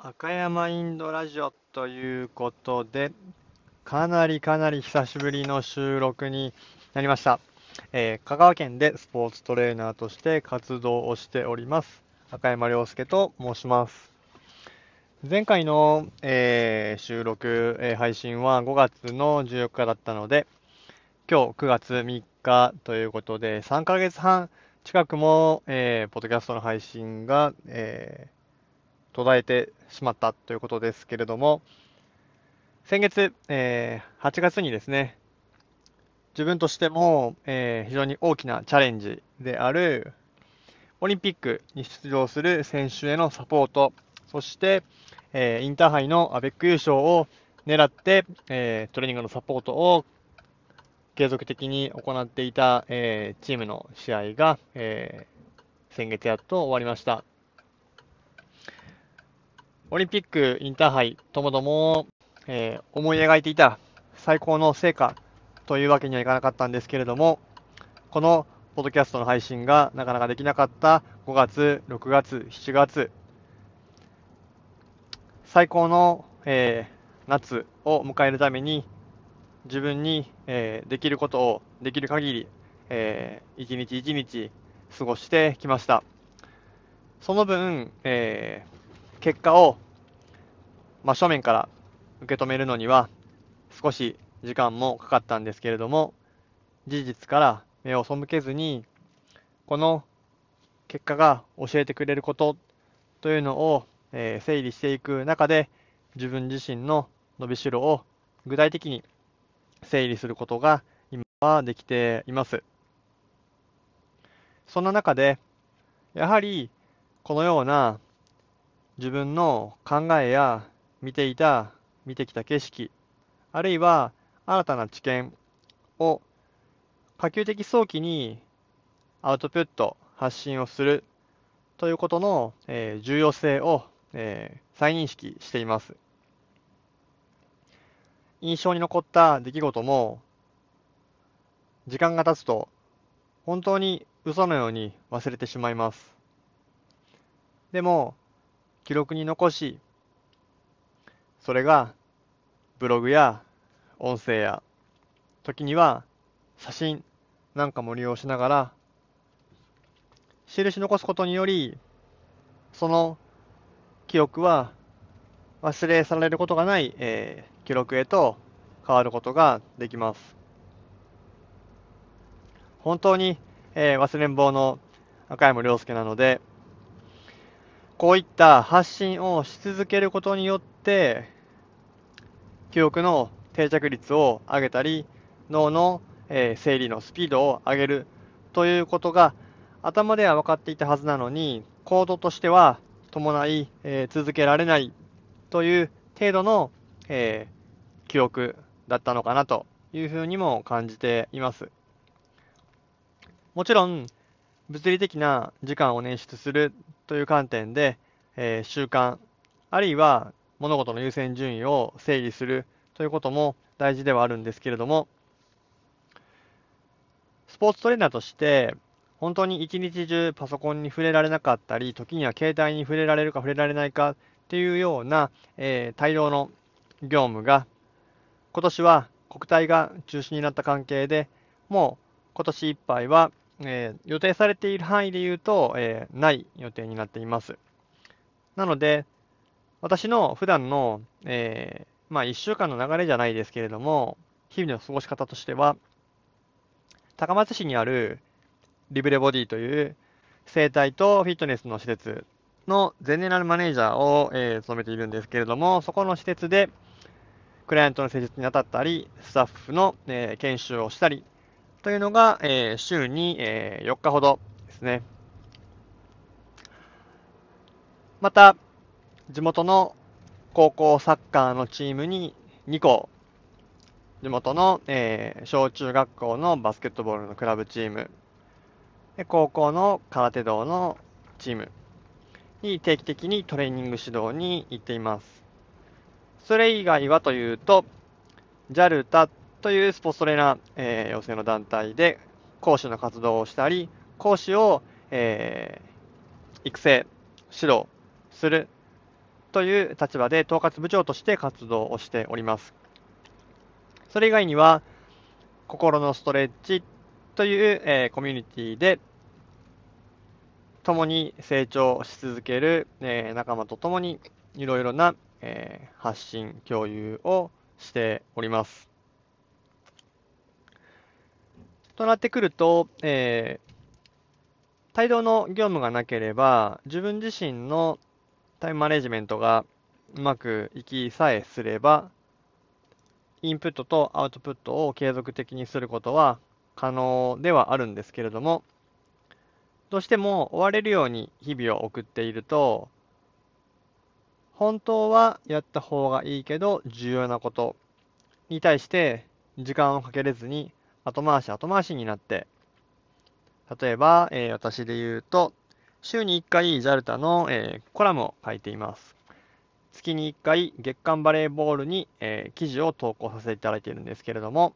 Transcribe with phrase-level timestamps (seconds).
[0.00, 3.10] 赤山インドラジオということで、
[3.82, 6.54] かなりかなり久しぶりの収録に
[6.94, 7.40] なりました。
[7.92, 12.04] えー香川県でスポーツトレーナーとして活動をしております。
[12.30, 14.12] 赤山亮介と申します。
[15.28, 20.46] 前回の、えー収録、えー配信は5月の14日だったので、
[21.28, 24.48] 今日9月3日ということで、3ヶ月半
[24.84, 28.37] 近くも、えーポッドキャストの配信が、えー
[29.18, 31.60] 途絶えてしまったということですけれども、
[32.84, 35.18] 先月、えー8月にですね、
[36.34, 40.12] 自分としても、えー非常に大きなチャレンジである、
[41.00, 43.92] オリンピックに出場する選手へのサポート、
[44.28, 44.84] そして、
[45.32, 47.26] えーインターハイのアベック優勝を
[47.66, 50.04] 狙って、えートレーニングのサポートを
[51.16, 57.24] 継続的に行っていた、えーチームの試合が、えー先月やっと終わりました。
[59.90, 62.08] オリンピック、インターハイともども、
[62.46, 63.78] えー思い描いていた
[64.16, 65.14] 最高の成果
[65.64, 67.38] というわけにはいかなかったんですけれども、
[68.10, 73.10] このポッドキャストの配信がなかなかできなかった5月、6月、7月、
[75.46, 78.86] 最高の、えー夏を迎えるために、
[79.64, 82.46] 自分に、えーできることをできる限り、
[82.90, 84.50] えー一日一日
[84.98, 86.02] 過ごしてきました。
[87.22, 88.77] その分、えー
[89.20, 89.76] 結果を
[91.02, 91.68] 真正面から
[92.22, 93.08] 受け止めるのには
[93.82, 96.14] 少し時間もかかったんですけれども、
[96.86, 98.84] 事実から目を背けずに、
[99.66, 100.04] この
[100.86, 102.56] 結果が教えてくれること
[103.20, 105.68] というのを、え整理していく中で、
[106.14, 107.08] 自分自身の
[107.38, 108.02] 伸びしろを
[108.46, 109.04] 具体的に
[109.82, 112.62] 整理することが今はできています。
[114.66, 115.38] そんな中で、
[116.14, 116.70] やはり
[117.22, 117.98] このような
[118.98, 120.64] 自分の考えや
[121.02, 121.70] 見ていた、
[122.04, 122.90] 見てきた景色、
[123.52, 124.10] あるいは
[124.44, 125.32] 新たな知見
[126.00, 126.20] を
[127.16, 128.38] 可及的早期に
[129.22, 131.04] アウトプット、発信をする
[131.76, 135.94] ということの、えー重要性を、えー再認識しています。
[138.40, 140.20] 印象に残った出来事も、
[141.86, 142.68] 時間が経つと
[143.46, 146.12] 本当に嘘のように忘れてしまいます。
[147.72, 148.14] でも、
[148.88, 149.78] 記録に残し、
[151.40, 151.92] それが
[152.78, 153.42] ブログや
[153.98, 154.62] 音声や、
[155.42, 156.04] 時には
[156.56, 157.04] 写真
[157.54, 158.72] なんかも利用しながら、
[160.46, 161.76] 印残すことにより、
[162.72, 163.18] その
[164.06, 164.72] 記憶は
[165.60, 168.38] 忘れ去られることがない、えー記録へと
[168.86, 170.34] 変わることができます。
[172.78, 173.36] 本当に、
[173.74, 174.78] えー忘れん坊の
[175.28, 176.40] 赤山亮介なので、
[177.98, 181.28] こういった発信をし続けることによって、
[182.70, 185.04] 記憶の定着率を上げたり、
[185.50, 188.06] 脳の、えー整理のスピードを上げる
[188.52, 189.34] ということが
[189.82, 192.78] 頭では分かっていたはずなのに、行動としては
[193.10, 194.92] 伴い、えー続けられない
[195.50, 196.70] という程度の、
[197.08, 197.58] えー
[198.08, 198.54] 記憶
[198.86, 201.68] だったのかなというふうにも感じています。
[203.56, 204.06] もちろん、
[204.70, 206.72] 物理的な時間を捻出する
[207.08, 207.98] という観点で、
[208.36, 209.18] えー習慣、
[209.70, 215.08] あるいは物事の優先順位を整理するということも大事ではあるんですけれども、
[217.48, 218.76] スポーツトレーナーとして、
[219.18, 224.16] 本当に一日中パソコンに触れられなかったり、時には携帯に触れられるか触れられないかっ
[224.48, 226.50] ていうような、えー大量の
[227.02, 227.66] 業務が、
[228.52, 231.28] 今年は国体が中止になった関係で、
[231.68, 232.04] もう
[232.34, 237.56] 今年いっぱいは、えー予定されている範囲で言うと、えーない予定になっています。
[238.56, 239.04] なので、
[239.80, 244.16] 私の普段の、えーまあ1週間の流れじゃないですけれども、
[244.48, 245.76] 日々の過ごし方としては、
[247.16, 248.18] 高松市にある
[248.90, 249.96] リブレボディという
[250.46, 252.24] 整体とフィットネスの施設
[252.66, 256.70] のゼネラルマネージャーを、えー務めているんですけれども、そこの施設で
[257.66, 261.24] クライアントの施術に当たったり、スタッフの、えー研修をしたり
[261.82, 265.02] というのが、えー週に、えー4日ほどですね。
[268.20, 268.56] また、
[269.30, 269.94] 地元の
[270.54, 272.34] 高校サッカーのチームに
[272.68, 273.08] 2校、
[274.24, 278.10] 地元の、えー小中学校のバスケットボールのクラブチーム、
[279.16, 280.98] で高校の空手道の
[281.38, 281.70] チーム
[282.62, 285.44] に定期的にトレーニング指導に行っています。
[286.44, 287.84] それ以外はというと、
[288.72, 289.28] JALTA
[289.60, 292.18] というスポーツトレーナー、えー養成の団体で
[292.60, 293.88] 講師の活動をしたり、
[294.18, 295.88] 講師を、えー
[296.64, 297.06] 育成、
[297.52, 297.86] 指導
[298.30, 298.68] する
[299.52, 302.74] という立場で統括部長として活動をしております。
[304.10, 304.82] それ以外には、
[305.66, 306.82] 心のストレッチ
[307.34, 308.98] という、えー、コミュニティで、
[310.82, 314.20] 共に成長し続ける、えー、仲間と共に
[314.54, 318.97] いろいろな、えー、発信、共有をしております。
[321.98, 327.98] となってくると、えー、帯同の業務がなければ、自分自身の
[328.60, 329.64] タイムマネジメントが
[330.14, 332.08] うまくいきさえすれば、
[333.42, 336.38] インプットとアウトプットを継続的にすることは
[336.76, 338.62] 可能ではあるんですけれども、
[339.90, 342.86] どうしても追われるように日々を送っていると、
[344.54, 347.74] 本当はやった方がいいけど重要なこと
[348.48, 349.26] に対して
[349.58, 350.70] 時間をかけれずに
[351.08, 352.46] 後回し後回しになって、
[353.80, 355.52] 例えば、えー、私で言うと、
[356.02, 359.16] 週に1回 JALTA の、えー、コラムを書いています。
[359.92, 364.74] 月に1回月間バレーボールに、えー、記事を投稿させていただいているんですけれども、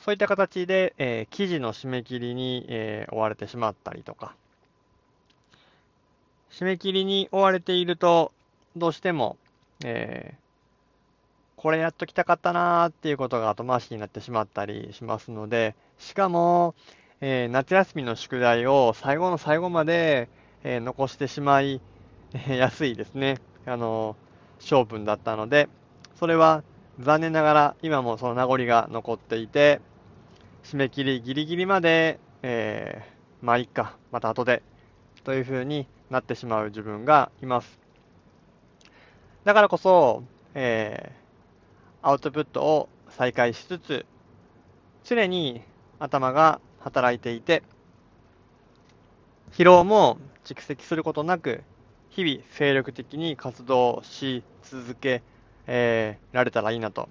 [0.00, 4.34] そういった形で、えー、記事の締め切りに、えー、追われてしまったりとか、
[6.50, 8.32] 締め切りに追われていると、
[8.76, 9.36] どうしても、
[9.84, 10.45] えー、
[11.66, 16.76] これやっときたかったなーっていうことが後回しになってしまったりしますので、しかも、
[17.20, 20.28] えー、夏休みの宿題を最後の最後まで、
[20.62, 21.80] えー、残してしまい、
[22.34, 23.38] えやすいですね。
[23.66, 24.14] あの
[24.60, 25.68] 性分だったので、
[26.14, 26.62] それは
[27.00, 29.80] 残念ながら今もその名残が残っていて、
[30.62, 34.62] 締め切りギリギリまで、えー、まあいいか、また後で、
[35.24, 37.80] というふうになってしまう自分がいます。
[39.42, 40.22] だからこそ、
[40.54, 41.25] えー、
[42.06, 44.06] アウトプットを再開しつつ、
[45.02, 45.60] 常に
[45.98, 47.64] 頭が働いていて、
[49.50, 51.64] 疲労も蓄積することなく、
[52.10, 55.20] 日々精力的に活動し続け、
[55.66, 57.08] えー、られたらいいなと。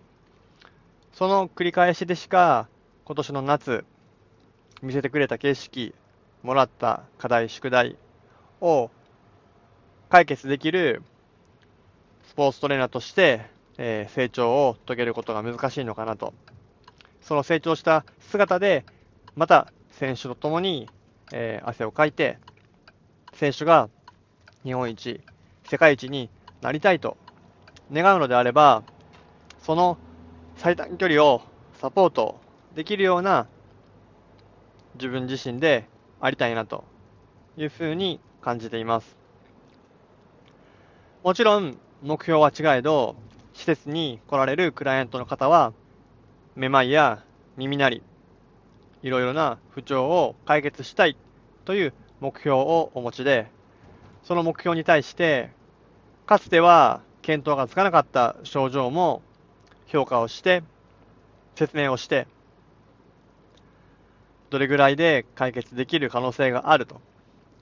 [1.11, 2.69] その繰り返しでしか、
[3.03, 3.83] 今年の夏、
[4.81, 5.93] 見せてくれた景色、
[6.41, 7.97] もらった課題、宿題
[8.61, 8.89] を
[10.07, 11.01] 解決できる
[12.29, 16.33] スポーツトレーナーとして、えー、成長を遂げることが難しいのかなと。
[17.21, 18.85] その成長した姿で、
[19.35, 20.89] また選手と共に、
[21.31, 22.37] えー、汗をかいて、
[23.33, 23.89] 選手が
[24.63, 25.21] 日本一、
[25.65, 26.29] 世界一に
[26.61, 27.17] なりたいと
[27.91, 28.83] 願うのであれば、
[29.59, 29.97] その
[30.55, 31.41] 最短距離を
[31.73, 32.39] サポート
[32.75, 33.47] できるような
[34.95, 35.87] 自分自身で
[36.21, 36.83] ありたいなと
[37.57, 39.15] いうふうに感じています。
[41.23, 43.15] もちろん、目標は違えど、
[43.55, 45.73] 施設に来られるクライアントの方は、
[46.55, 47.23] めまいや
[47.57, 48.03] 耳鳴り、
[49.01, 51.17] いろいろな不調を解決したい
[51.63, 53.47] という目標をお持ちで、
[54.23, 55.49] その目標に対して、
[56.25, 59.21] かつては見当がつかなかった症状も
[59.87, 60.61] 評価をして、
[61.55, 62.27] 説明をして、
[64.49, 67.01] どれぐらいで解決できる可能性があると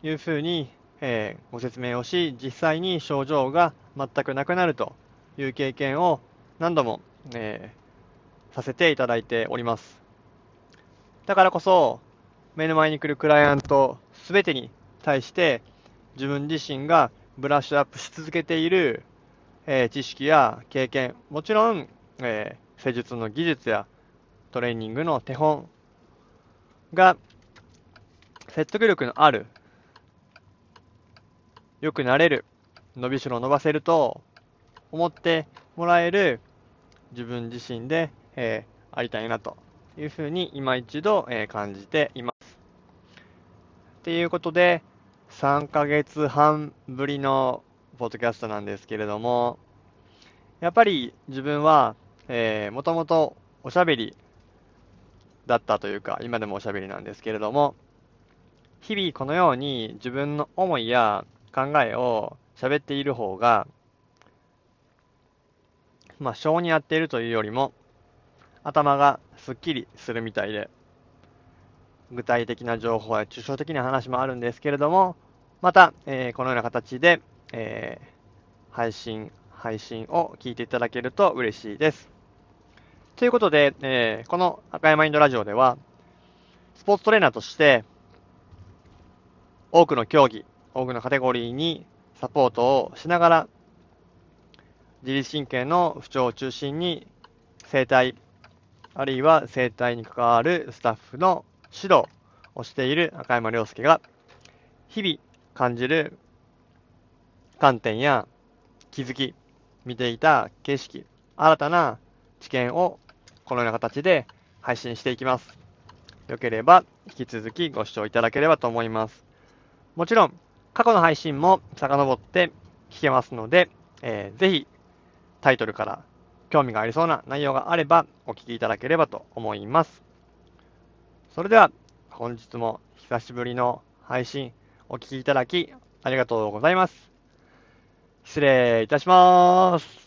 [0.02, 0.70] いうふうに
[1.06, 4.96] えー、ご説明をし、実際に症状が全くなくなると
[5.38, 6.20] いう経験を
[6.60, 7.02] 何度も、
[7.34, 10.00] えー、させていただいております。
[11.26, 12.00] だからこそ、
[12.56, 14.70] 目の前に来るクライアントすべてに
[15.02, 15.62] 対して
[16.16, 19.04] 自分自身がブラッシュアップし続けている、
[19.66, 21.88] えー、知識や経験、もちろん、
[22.20, 23.88] えー、施術の技術や
[24.52, 25.68] トレーニングの手本
[26.94, 27.18] が
[28.50, 29.48] 説得力のある
[31.82, 32.46] 良くなれる、
[32.96, 34.22] 伸びしろを伸ばせると
[34.94, 36.40] 思ってもらえる
[37.14, 39.58] 自分自身で、えー、ありたいなと
[39.98, 42.60] いうふうに今一度、えー、感じています。
[44.04, 44.84] ということで、
[45.32, 47.64] 3ヶ月半ぶりの
[47.98, 49.58] ポッドキャストなんですけれども、
[50.60, 51.96] やっぱり自分は、
[52.28, 54.16] えー、もともとおしゃべり
[55.48, 57.74] だったというか、今でもおしゃべりなんですけれども、
[58.82, 63.66] 日々このように自分の思いや考えを喋っている方が、
[66.24, 67.74] まあ、性に合っているというよりも、
[68.64, 70.70] 頭がすっきりするみたいで、
[72.12, 75.16] 具体的な情報や抽象的な話もあるんですけれども、
[75.62, 82.10] また、えー、このような形で、えー、配信、配信を聞いていただけると嬉しいです。
[83.16, 85.78] ということで、えー、この赤山インドラジオでは、
[86.76, 87.84] スポーツトレーナーとして、
[89.72, 93.48] 多くの競技、多くのカテゴリーにサポートをしながら、
[95.04, 97.06] 自律神経の不調を中心に
[97.66, 98.16] 生体、
[98.94, 101.44] あるいは生体に関わるスタッフの
[101.74, 102.08] 指導
[102.56, 104.00] をしている赤山良介が、
[104.88, 105.18] 日々
[105.54, 106.18] 感じる
[107.60, 108.30] 観点や
[108.92, 109.36] 気づき、
[109.84, 111.06] 見ていた景色、
[111.36, 111.98] 新たな
[112.40, 112.98] 知見を
[113.44, 114.26] このような形で
[114.62, 115.50] 配信していきます。
[116.30, 119.26] よければ引き続きご視聴いただければと思います。
[119.98, 120.40] もちろん、
[120.74, 122.54] 過去の配信も遡って
[122.90, 123.70] 聞けますので、
[124.02, 124.68] えー、ぜひ
[125.44, 126.02] タイトルから
[126.50, 130.02] 興味がありそうな内容があればお聞きいただければと思います。
[131.36, 131.70] それでは
[132.10, 134.54] 本日も久しぶりの配信
[134.88, 137.12] お聞きいただきありがとうございます。
[138.24, 140.03] 失礼いたします。